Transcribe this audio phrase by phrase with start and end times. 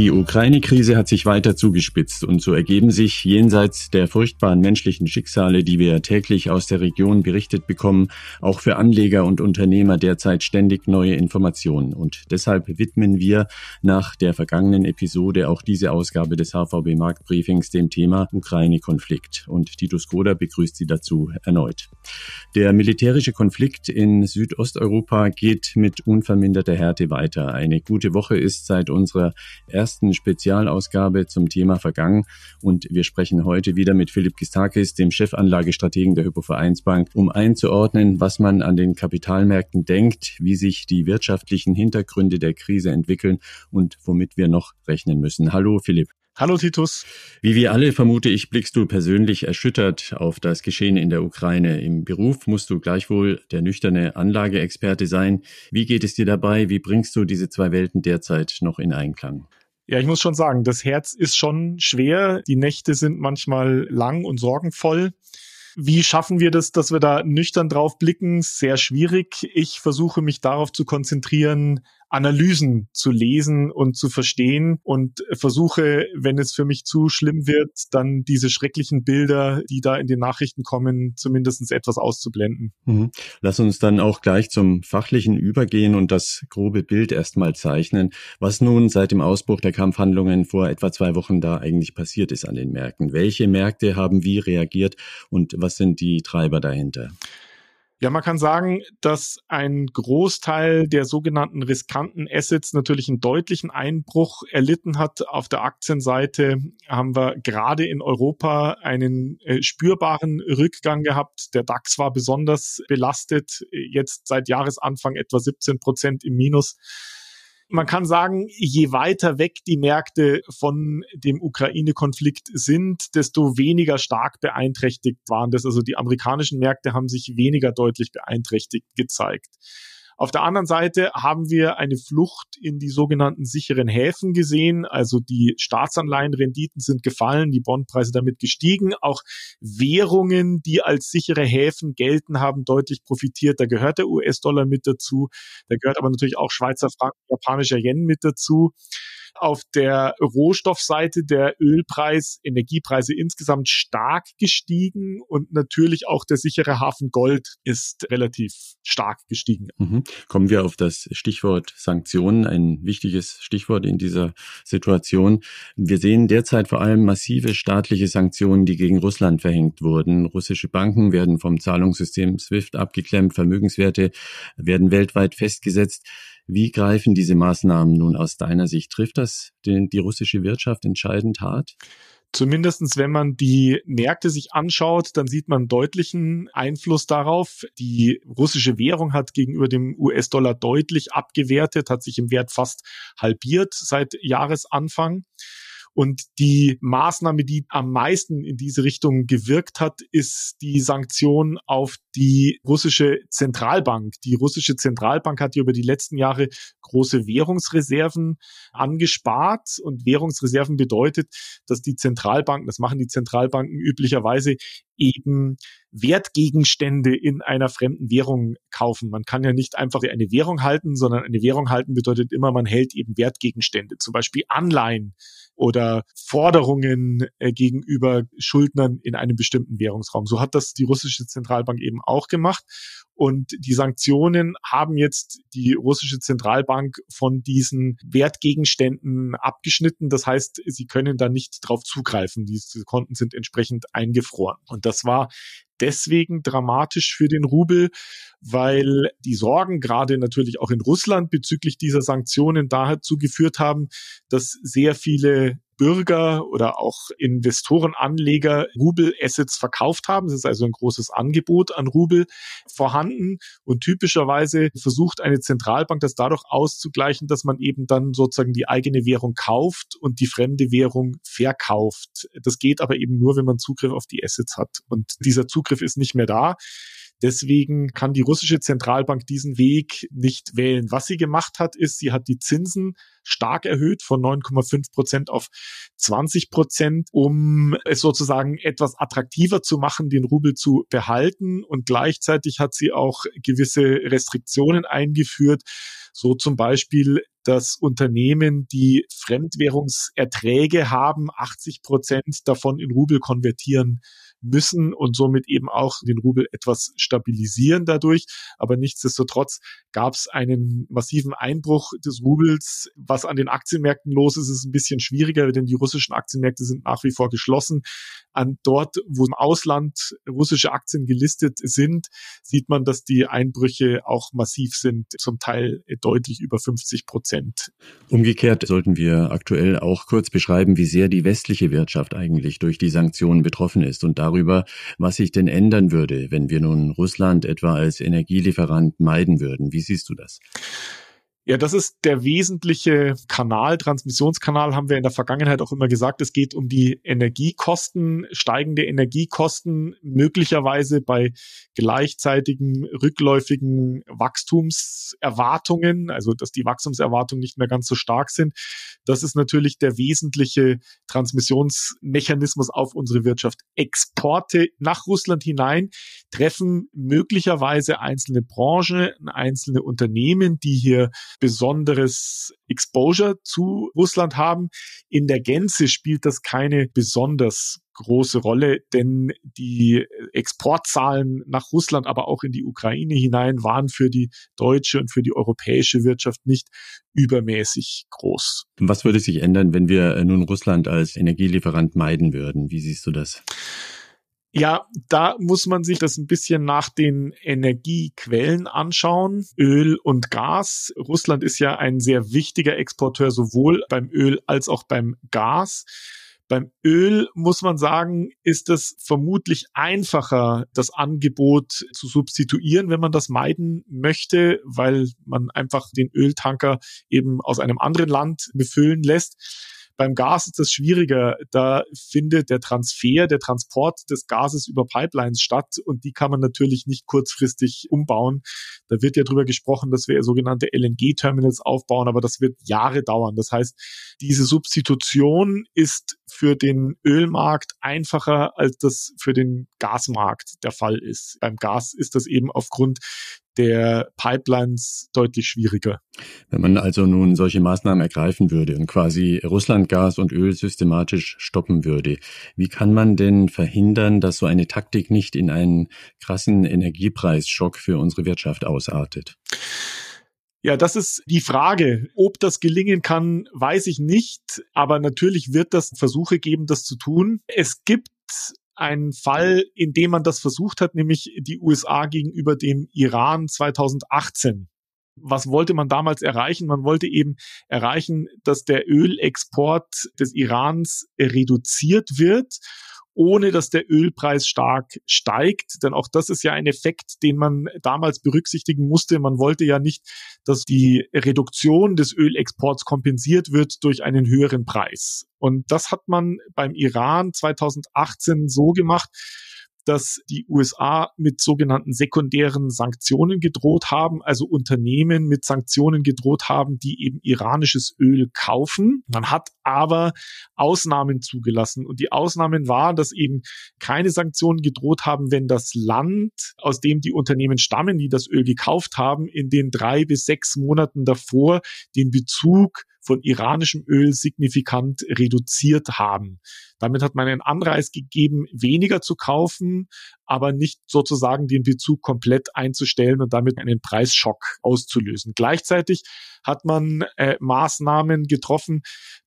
[0.00, 5.62] Die Ukraine-Krise hat sich weiter zugespitzt und so ergeben sich jenseits der furchtbaren menschlichen Schicksale,
[5.62, 8.08] die wir täglich aus der Region berichtet bekommen,
[8.40, 11.92] auch für Anleger und Unternehmer derzeit ständig neue Informationen.
[11.92, 13.46] Und deshalb widmen wir
[13.82, 19.44] nach der vergangenen Episode auch diese Ausgabe des HVB Marktbriefings dem Thema Ukraine-Konflikt.
[19.48, 21.90] Und Titus Groder begrüßt Sie dazu erneut.
[22.54, 27.52] Der militärische Konflikt in Südosteuropa geht mit unverminderter Härte weiter.
[27.52, 29.34] Eine gute Woche ist seit unserer
[29.66, 32.24] ersten Spezialausgabe zum Thema vergangen
[32.62, 38.38] und wir sprechen heute wieder mit Philipp Gistakis, dem Chefanlagestrategen der Hypovereinsbank, um einzuordnen, was
[38.38, 43.38] man an den Kapitalmärkten denkt, wie sich die wirtschaftlichen Hintergründe der Krise entwickeln
[43.70, 45.52] und womit wir noch rechnen müssen.
[45.52, 46.08] Hallo Philipp.
[46.36, 47.04] Hallo Titus.
[47.42, 51.82] Wie wir alle vermute ich, blickst du persönlich erschüttert auf das Geschehen in der Ukraine.
[51.82, 55.42] Im Beruf musst du gleichwohl der nüchterne Anlageexperte sein.
[55.70, 56.70] Wie geht es dir dabei?
[56.70, 59.48] Wie bringst du diese zwei Welten derzeit noch in Einklang?
[59.90, 62.42] Ja, ich muss schon sagen, das Herz ist schon schwer.
[62.46, 65.14] Die Nächte sind manchmal lang und sorgenvoll.
[65.74, 68.40] Wie schaffen wir das, dass wir da nüchtern drauf blicken?
[68.40, 69.50] Sehr schwierig.
[69.52, 71.80] Ich versuche mich darauf zu konzentrieren,
[72.10, 77.70] Analysen zu lesen und zu verstehen und versuche, wenn es für mich zu schlimm wird,
[77.92, 82.72] dann diese schrecklichen Bilder, die da in den Nachrichten kommen, zumindest etwas auszublenden.
[82.84, 83.10] Mhm.
[83.40, 88.60] Lass uns dann auch gleich zum Fachlichen übergehen und das grobe Bild erstmal zeichnen, was
[88.60, 92.56] nun seit dem Ausbruch der Kampfhandlungen vor etwa zwei Wochen da eigentlich passiert ist an
[92.56, 93.12] den Märkten.
[93.12, 94.96] Welche Märkte haben wie reagiert
[95.30, 97.10] und was sind die Treiber dahinter?
[98.02, 104.42] Ja, man kann sagen, dass ein Großteil der sogenannten riskanten Assets natürlich einen deutlichen Einbruch
[104.50, 105.28] erlitten hat.
[105.28, 106.56] Auf der Aktienseite
[106.88, 111.50] haben wir gerade in Europa einen äh, spürbaren Rückgang gehabt.
[111.52, 116.78] Der DAX war besonders belastet, jetzt seit Jahresanfang etwa 17 Prozent im Minus
[117.70, 124.40] man kann sagen, je weiter weg die Märkte von dem Ukraine-Konflikt sind, desto weniger stark
[124.40, 125.64] beeinträchtigt waren das.
[125.64, 129.48] Also die amerikanischen Märkte haben sich weniger deutlich beeinträchtigt gezeigt.
[130.20, 134.84] Auf der anderen Seite haben wir eine Flucht in die sogenannten sicheren Häfen gesehen.
[134.84, 138.92] Also die Staatsanleihenrenditen sind gefallen, die Bondpreise damit gestiegen.
[139.00, 139.22] Auch
[139.62, 143.60] Währungen, die als sichere Häfen gelten, haben deutlich profitiert.
[143.60, 145.28] Da gehört der US-Dollar mit dazu.
[145.70, 148.74] Da gehört aber natürlich auch Schweizer Franken, japanischer Yen mit dazu
[149.34, 157.10] auf der Rohstoffseite der Ölpreis, Energiepreise insgesamt stark gestiegen und natürlich auch der sichere Hafen
[157.10, 158.52] Gold ist relativ
[158.82, 159.68] stark gestiegen.
[159.78, 160.04] Mhm.
[160.28, 165.42] Kommen wir auf das Stichwort Sanktionen, ein wichtiges Stichwort in dieser Situation.
[165.76, 170.26] Wir sehen derzeit vor allem massive staatliche Sanktionen, die gegen Russland verhängt wurden.
[170.26, 174.10] Russische Banken werden vom Zahlungssystem SWIFT abgeklemmt, Vermögenswerte
[174.56, 176.06] werden weltweit festgesetzt.
[176.52, 178.90] Wie greifen diese Maßnahmen nun aus deiner Sicht?
[178.90, 181.76] Trifft das den, die russische Wirtschaft entscheidend hart?
[182.32, 187.64] Zumindestens, wenn man die Märkte sich anschaut, dann sieht man deutlichen Einfluss darauf.
[187.78, 192.84] Die russische Währung hat gegenüber dem US-Dollar deutlich abgewertet, hat sich im Wert fast
[193.18, 195.24] halbiert seit Jahresanfang.
[195.92, 201.96] Und die Maßnahme, die am meisten in diese Richtung gewirkt hat, ist die Sanktion auf
[202.14, 204.14] die russische Zentralbank.
[204.24, 206.48] Die russische Zentralbank hat ja über die letzten Jahre
[206.82, 208.38] große Währungsreserven
[208.72, 211.28] angespart und Währungsreserven bedeutet,
[211.66, 214.56] dass die Zentralbanken, das machen die Zentralbanken üblicherweise,
[214.96, 215.56] eben
[215.90, 219.10] Wertgegenstände in einer fremden Währung kaufen.
[219.10, 222.66] Man kann ja nicht einfach eine Währung halten, sondern eine Währung halten bedeutet immer, man
[222.66, 225.14] hält eben Wertgegenstände, zum Beispiel Anleihen
[225.60, 230.24] oder Forderungen äh, gegenüber Schuldnern in einem bestimmten Währungsraum.
[230.24, 232.64] So hat das die russische Zentralbank eben auch gemacht.
[233.14, 240.08] Und die Sanktionen haben jetzt die russische Zentralbank von diesen Wertgegenständen abgeschnitten.
[240.08, 242.46] Das heißt, sie können da nicht drauf zugreifen.
[242.46, 244.56] Diese Konten sind entsprechend eingefroren.
[244.66, 245.28] Und das war
[245.80, 247.90] deswegen dramatisch für den Rubel,
[248.40, 253.88] weil die Sorgen gerade natürlich auch in Russland bezüglich dieser Sanktionen dazu geführt haben,
[254.28, 257.94] dass sehr viele Bürger oder auch Investoren,
[258.78, 260.26] Rubel-Assets verkauft haben.
[260.26, 262.26] Es ist also ein großes Angebot an Rubel
[262.70, 263.38] vorhanden.
[263.64, 269.06] Und typischerweise versucht eine Zentralbank das dadurch auszugleichen, dass man eben dann sozusagen die eigene
[269.06, 272.28] Währung kauft und die fremde Währung verkauft.
[272.42, 274.80] Das geht aber eben nur, wenn man Zugriff auf die Assets hat.
[274.86, 276.56] Und dieser Zugriff ist nicht mehr da.
[277.22, 280.86] Deswegen kann die russische Zentralbank diesen Weg nicht wählen.
[280.90, 285.48] Was sie gemacht hat, ist, sie hat die Zinsen stark erhöht von 9,5 Prozent auf
[285.96, 291.62] 20 Prozent, um es sozusagen etwas attraktiver zu machen, den Rubel zu behalten.
[291.62, 295.62] Und gleichzeitig hat sie auch gewisse Restriktionen eingeführt,
[296.12, 304.00] So zum Beispiel, dass Unternehmen, die Fremdwährungserträge haben, 80 Prozent davon in Rubel konvertieren
[304.42, 308.26] müssen und somit eben auch den Rubel etwas stabilisieren dadurch.
[308.58, 309.60] Aber nichtsdestotrotz
[309.92, 312.90] gab es einen massiven Einbruch des Rubels.
[312.96, 316.84] Was an den Aktienmärkten los ist, ist ein bisschen schwieriger, denn die russischen Aktienmärkte sind
[316.84, 317.82] nach wie vor geschlossen.
[318.32, 322.06] An dort, wo im Ausland russische Aktien gelistet sind,
[322.42, 327.70] sieht man, dass die Einbrüche auch massiv sind, zum Teil deutlich über 50 Prozent.
[328.08, 332.90] Umgekehrt sollten wir aktuell auch kurz beschreiben, wie sehr die westliche Wirtschaft eigentlich durch die
[332.90, 334.64] Sanktionen betroffen ist und darüber,
[334.98, 339.72] was sich denn ändern würde, wenn wir nun Russland etwa als Energielieferant meiden würden.
[339.72, 340.40] Wie siehst du das?
[341.50, 346.20] Ja, das ist der wesentliche Kanal, Transmissionskanal, haben wir in der Vergangenheit auch immer gesagt.
[346.20, 351.32] Es geht um die Energiekosten, steigende Energiekosten, möglicherweise bei
[351.74, 358.52] gleichzeitigen rückläufigen Wachstumserwartungen, also dass die Wachstumserwartungen nicht mehr ganz so stark sind.
[359.04, 363.58] Das ist natürlich der wesentliche Transmissionsmechanismus auf unsere Wirtschaft.
[363.74, 365.90] Exporte nach Russland hinein
[366.30, 374.68] treffen möglicherweise einzelne Branchen, einzelne Unternehmen, die hier besonderes Exposure zu Russland haben.
[375.08, 382.28] In der Gänze spielt das keine besonders große Rolle, denn die Exportzahlen nach Russland, aber
[382.28, 386.68] auch in die Ukraine hinein waren für die deutsche und für die europäische Wirtschaft nicht
[387.14, 388.64] übermäßig groß.
[388.78, 392.70] Was würde sich ändern, wenn wir nun Russland als Energielieferant meiden würden?
[392.70, 393.42] Wie siehst du das?
[394.52, 399.46] Ja, da muss man sich das ein bisschen nach den Energiequellen anschauen.
[399.56, 400.92] Öl und Gas.
[400.98, 405.84] Russland ist ja ein sehr wichtiger Exporteur sowohl beim Öl als auch beim Gas.
[406.48, 413.12] Beim Öl muss man sagen, ist es vermutlich einfacher, das Angebot zu substituieren, wenn man
[413.12, 419.36] das meiden möchte, weil man einfach den Öltanker eben aus einem anderen Land befüllen lässt.
[420.00, 421.36] Beim Gas ist das schwieriger.
[421.50, 426.40] Da findet der Transfer, der Transport des Gases über Pipelines statt und die kann man
[426.40, 428.40] natürlich nicht kurzfristig umbauen.
[428.88, 433.36] Da wird ja drüber gesprochen, dass wir sogenannte LNG-Terminals aufbauen, aber das wird Jahre dauern.
[433.36, 433.78] Das heißt,
[434.22, 441.36] diese Substitution ist für den Ölmarkt einfacher, als das für den Gasmarkt der Fall ist.
[441.42, 443.00] Beim Gas ist das eben aufgrund
[443.56, 446.00] der Pipelines deutlich schwieriger.
[446.48, 451.36] Wenn man also nun solche Maßnahmen ergreifen würde und quasi Russland Gas und Öl systematisch
[451.38, 452.18] stoppen würde,
[452.56, 455.88] wie kann man denn verhindern, dass so eine Taktik nicht in einen
[456.22, 459.36] krassen Energiepreisschock für unsere Wirtschaft ausartet?
[460.62, 462.08] Ja, das ist die Frage.
[462.14, 464.62] Ob das gelingen kann, weiß ich nicht.
[464.74, 467.40] Aber natürlich wird das Versuche geben, das zu tun.
[467.46, 468.08] Es gibt
[468.80, 474.68] einen Fall, in dem man das versucht hat, nämlich die USA gegenüber dem Iran 2018.
[475.16, 476.66] Was wollte man damals erreichen?
[476.66, 477.36] Man wollte eben
[477.68, 482.58] erreichen, dass der Ölexport des Irans reduziert wird
[483.20, 485.82] ohne dass der Ölpreis stark steigt.
[485.82, 489.18] Denn auch das ist ja ein Effekt, den man damals berücksichtigen musste.
[489.18, 490.08] Man wollte ja nicht,
[490.46, 495.26] dass die Reduktion des Ölexports kompensiert wird durch einen höheren Preis.
[495.36, 499.10] Und das hat man beim Iran 2018 so gemacht,
[499.90, 506.78] dass die USA mit sogenannten sekundären Sanktionen gedroht haben, also Unternehmen mit Sanktionen gedroht haben,
[506.78, 509.02] die eben iranisches Öl kaufen.
[509.08, 510.12] Man hat aber
[510.54, 513.42] Ausnahmen zugelassen und die Ausnahmen waren, dass eben
[513.80, 518.44] keine Sanktionen gedroht haben, wenn das Land, aus dem die Unternehmen stammen, die das Öl
[518.44, 521.62] gekauft haben, in den drei bis sechs Monaten davor
[521.96, 526.40] den Bezug von iranischem Öl signifikant reduziert haben.
[526.78, 529.88] Damit hat man einen Anreiz gegeben, weniger zu kaufen,
[530.24, 535.32] aber nicht sozusagen den Bezug komplett einzustellen und damit einen Preisschock auszulösen.
[535.34, 536.02] Gleichzeitig
[536.44, 538.82] hat man äh, Maßnahmen getroffen,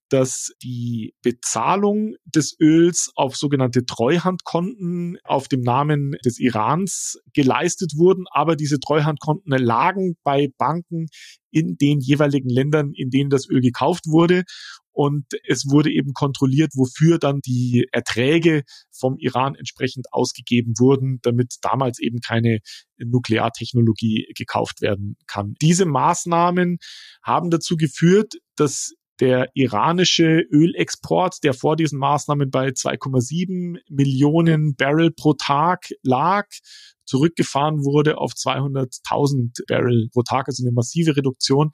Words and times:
dass 0.10 0.51
die 0.62 1.13
Bezahlung 1.22 2.15
des 2.25 2.55
Öls 2.60 3.12
auf 3.15 3.36
sogenannte 3.36 3.86
Treuhandkonten 3.86 5.17
auf 5.24 5.48
dem 5.48 5.62
Namen 5.62 6.12
des 6.24 6.39
Irans 6.39 7.17
geleistet 7.33 7.93
wurden, 7.95 8.25
aber 8.31 8.55
diese 8.55 8.79
Treuhandkonten 8.79 9.51
lagen 9.57 10.15
bei 10.24 10.50
Banken 10.57 11.07
in 11.51 11.77
den 11.77 12.00
jeweiligen 12.00 12.50
Ländern, 12.50 12.91
in 12.93 13.10
denen 13.10 13.29
das 13.29 13.48
Öl 13.50 13.62
gekauft 13.62 14.05
wurde. 14.07 14.43
Und 14.91 15.25
es 15.48 15.65
wurde 15.67 15.91
eben 15.91 16.13
kontrolliert, 16.13 16.72
wofür 16.75 17.17
dann 17.17 17.39
die 17.39 17.88
Erträge 17.91 18.62
vom 18.91 19.17
Iran 19.17 19.55
entsprechend 19.55 20.05
ausgegeben 20.12 20.74
wurden, 20.77 21.17
damit 21.24 21.55
damals 21.62 22.00
eben 22.00 22.19
keine 22.19 22.60
Nukleartechnologie 22.98 24.31
gekauft 24.38 24.81
werden 24.81 25.15
kann. 25.25 25.55
Diese 25.62 25.86
Maßnahmen 25.86 26.77
haben 27.24 27.50
dazu 27.50 27.75
geführt, 27.75 28.36
dass 28.55 28.93
der 29.20 29.50
iranische 29.53 30.41
Ölexport, 30.51 31.43
der 31.43 31.53
vor 31.53 31.75
diesen 31.75 32.00
Maßnahmen 32.00 32.50
bei 32.50 32.70
2,7 32.70 33.79
Millionen 33.89 34.75
Barrel 34.75 35.12
pro 35.12 35.34
Tag 35.34 35.89
lag, 36.01 36.48
zurückgefahren 37.05 37.84
wurde 37.84 38.17
auf 38.17 38.34
200.000 38.34 39.65
Barrel 39.67 40.10
pro 40.12 40.24
Tag, 40.24 40.48
also 40.48 40.63
eine 40.63 40.72
massive 40.72 41.15
Reduktion. 41.15 41.72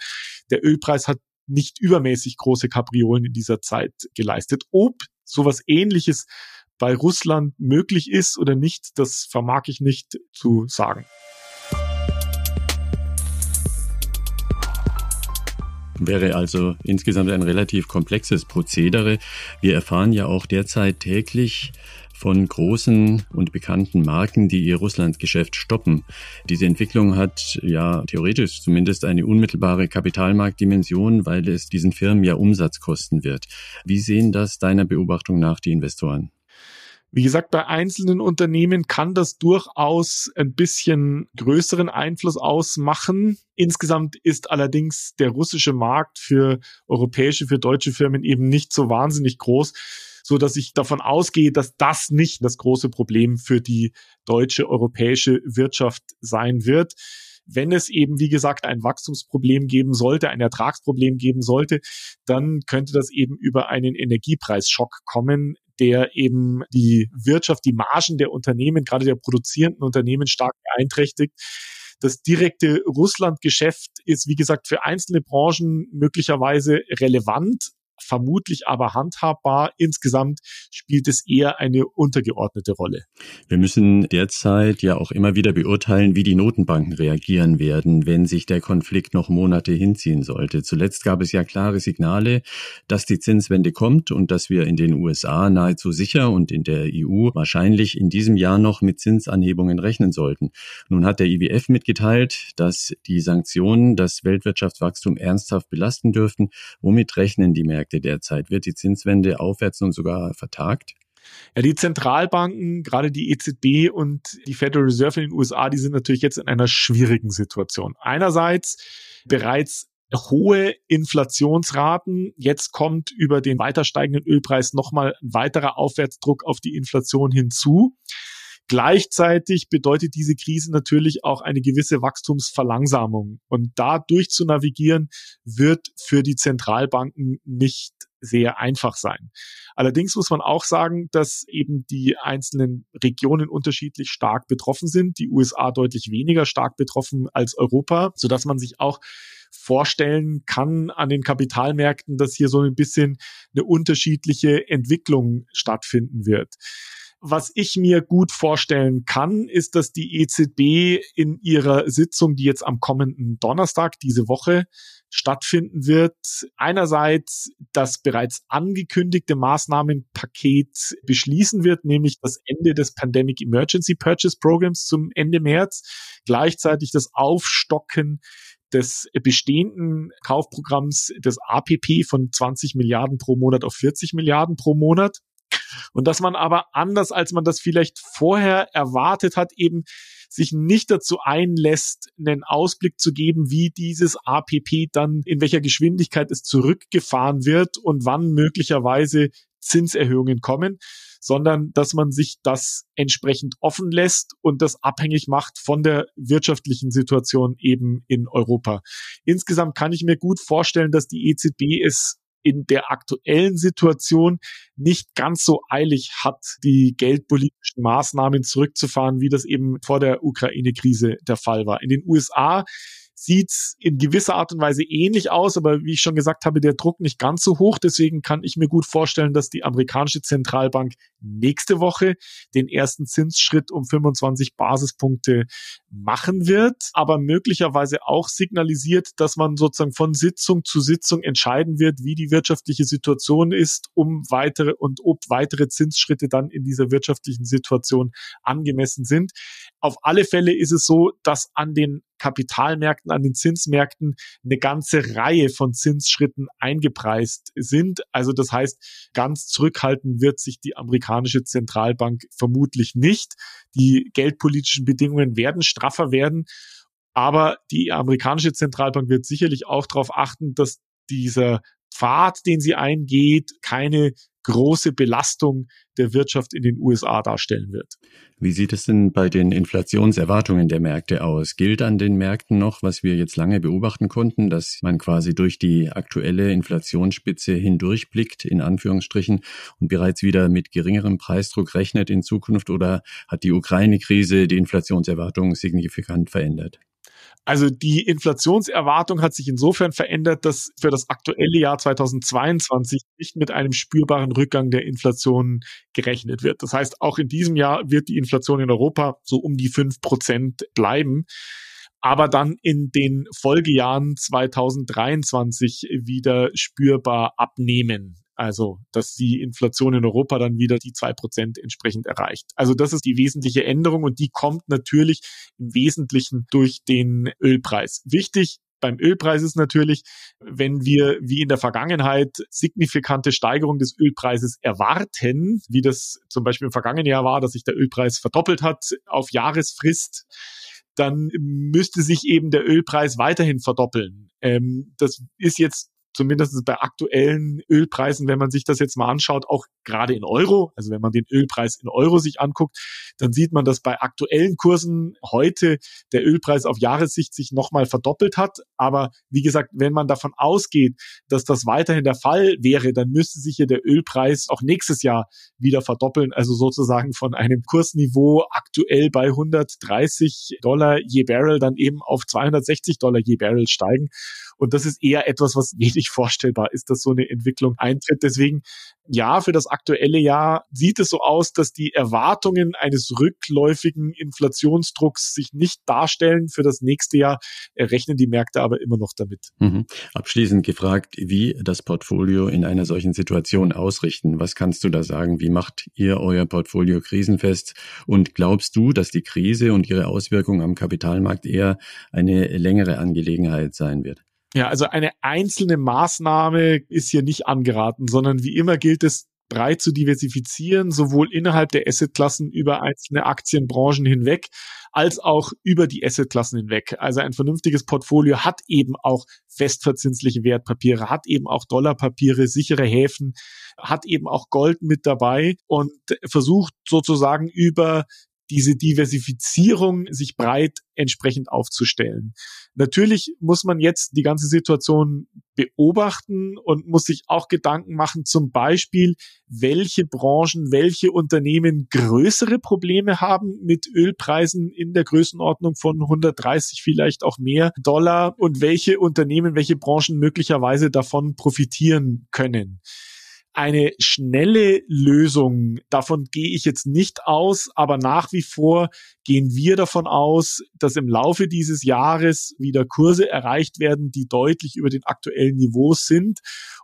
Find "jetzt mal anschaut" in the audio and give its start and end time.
348.79-349.45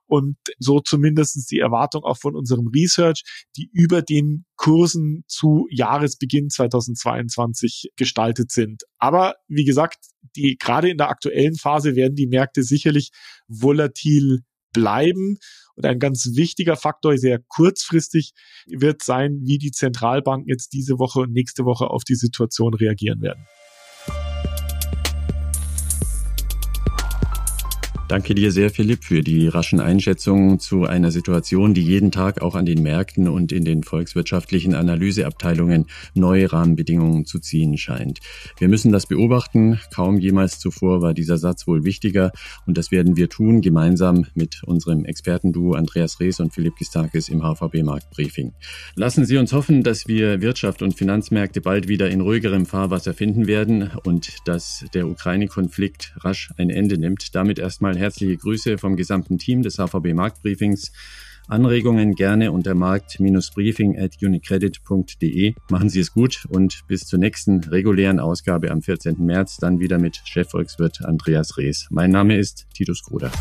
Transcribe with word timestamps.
und 0.08 0.38
so 0.60 0.80
zumindestens 0.80 1.46
die 1.46 1.60
Erwartung 1.60 2.04
auch 2.04 2.18
von 2.18 2.36
unserem 2.36 2.68
Research, 2.68 3.24
die 3.56 3.70
über 3.72 4.02
den 4.02 4.46
Kursen 4.56 5.24
zu 5.28 5.68
Jahresbeginn 5.70 6.50
2022 6.50 7.92
gestaltet 7.96 8.52
sind. 8.52 8.84
Aber 8.98 9.36
wie 9.48 9.66
gesagt, 9.66 9.98
die 10.36 10.58
gerade 10.58 10.90
in 10.90 10.98
der 10.98 11.10
aktuellen 11.10 11.56
Phase 11.56 11.96
werden 11.96 12.16
die 12.16 12.28
Märkte 12.28 12.64
sicherlich 12.64 13.12
volatil 13.48 14.42
bleiben. 14.76 15.38
Und 15.76 15.86
ein 15.86 16.00
ganz 16.00 16.36
wichtiger 16.36 16.76
Faktor, 16.76 17.18
sehr 17.18 17.40
kurzfristig, 17.48 18.34
wird 18.68 19.04
sein, 19.04 19.42
wie 19.44 19.58
die 19.58 19.72
Zentralbanken 19.72 20.48
jetzt 20.48 20.72
diese 20.74 21.00
Woche 21.00 21.22
und 21.22 21.32
nächste 21.32 21.66
Woche 21.66 21.90
auf 21.90 22.04
die 22.04 22.16
Situation 22.16 22.74
reagieren 22.74 23.22
werden. 23.22 23.46
Danke 28.08 28.36
dir 28.36 28.52
sehr, 28.52 28.70
Philipp, 28.70 29.04
für 29.04 29.24
die 29.24 29.48
raschen 29.48 29.80
Einschätzungen 29.80 30.60
zu 30.60 30.84
einer 30.84 31.10
Situation, 31.10 31.74
die 31.74 31.82
jeden 31.82 32.12
Tag 32.12 32.40
auch 32.40 32.54
an 32.54 32.68
den 32.68 32.84
Märkten 32.84 33.28
und 33.28 33.52
in 33.52 33.66
den 33.66 33.82
volkswirtschaftlichen 33.82 34.76
Analyseabteilungen 34.76 35.88
neue 36.14 36.54
Rahmenbedingungen 36.54 37.26
zu 37.26 37.40
ziehen 37.40 37.80
scheint. 37.80 38.20
Wir 38.60 38.68
müssen 38.68 38.92
das 38.92 39.08
beobachten. 39.08 39.80
Kaum 39.92 40.20
jemals 40.20 40.60
zuvor 40.60 41.02
war 41.02 41.16
dieser 41.16 41.40
Satz 41.40 41.66
wohl 41.66 41.84
wichtiger 41.84 42.32
und 42.68 42.78
das 42.78 42.92
werden 42.92 43.18
wir 43.18 43.28
tun, 43.28 43.62
gemeinsam 43.62 44.28
mit 44.36 44.64
unserem 44.64 45.04
Expertenduo 45.04 45.74
Andreas 45.74 46.20
Rees 46.20 46.40
und 46.40 46.54
Philipp 46.54 46.76
Gistakis 46.76 47.28
im 47.28 47.42
HVB 47.42 47.82
Marktbriefing. 47.82 48.54
Lassen 48.94 49.26
Sie 49.26 49.38
uns 49.38 49.52
hoffen, 49.52 49.82
dass 49.82 50.08
wir 50.08 50.42
Wirtschaft 50.42 50.84
und 50.84 50.94
Finanzmärkte 50.94 51.60
bald 51.60 51.88
wieder 51.88 52.12
in 52.12 52.22
ruhigerem 52.22 52.68
Fahrwasser 52.68 53.16
finden 53.16 53.48
werden 53.48 53.90
und 54.04 54.30
dass 54.46 54.86
der 54.94 55.08
Ukraine-Konflikt 55.08 56.14
rasch 56.18 56.52
ein 56.58 56.70
Ende 56.70 57.00
nimmt. 57.00 57.34
Damit 57.34 57.58
erstmal 57.58 57.95
nochmal 57.96 58.02
herzliche 58.02 58.38
Grüße 58.38 58.78
vom 58.78 58.96
gesamten 58.96 59.38
Team 59.38 59.62
des 59.62 59.78
HVB 59.78 60.14
Marktbriefings. 60.14 60.92
Anregungen 61.48 62.16
gerne 62.16 62.52
unter 62.52 62.74
markt-briefing 62.74 64.00
at 64.00 64.14
unicredit.de. 64.22 65.54
Machen 65.70 65.90
Sie 65.90 66.00
es 66.00 66.12
gut 66.12 66.46
und 66.50 66.82
bis 66.88 67.06
zur 67.06 67.20
nächsten 67.20 67.64
regulären 67.66 68.20
Ausgabe 68.20 68.72
am 68.72 68.82
14. 68.82 69.24
März 69.24 69.58
dann 69.58 69.80
wieder 69.80 70.00
mit 70.00 70.22
Chefvolkswirt 70.26 71.06
Andreas 71.06 71.58
Rees. 71.58 71.88
Mein 71.92 72.10
Name 72.10 72.38
ist 72.38 72.66
Titus 72.74 73.04
Gruder. 73.04 73.32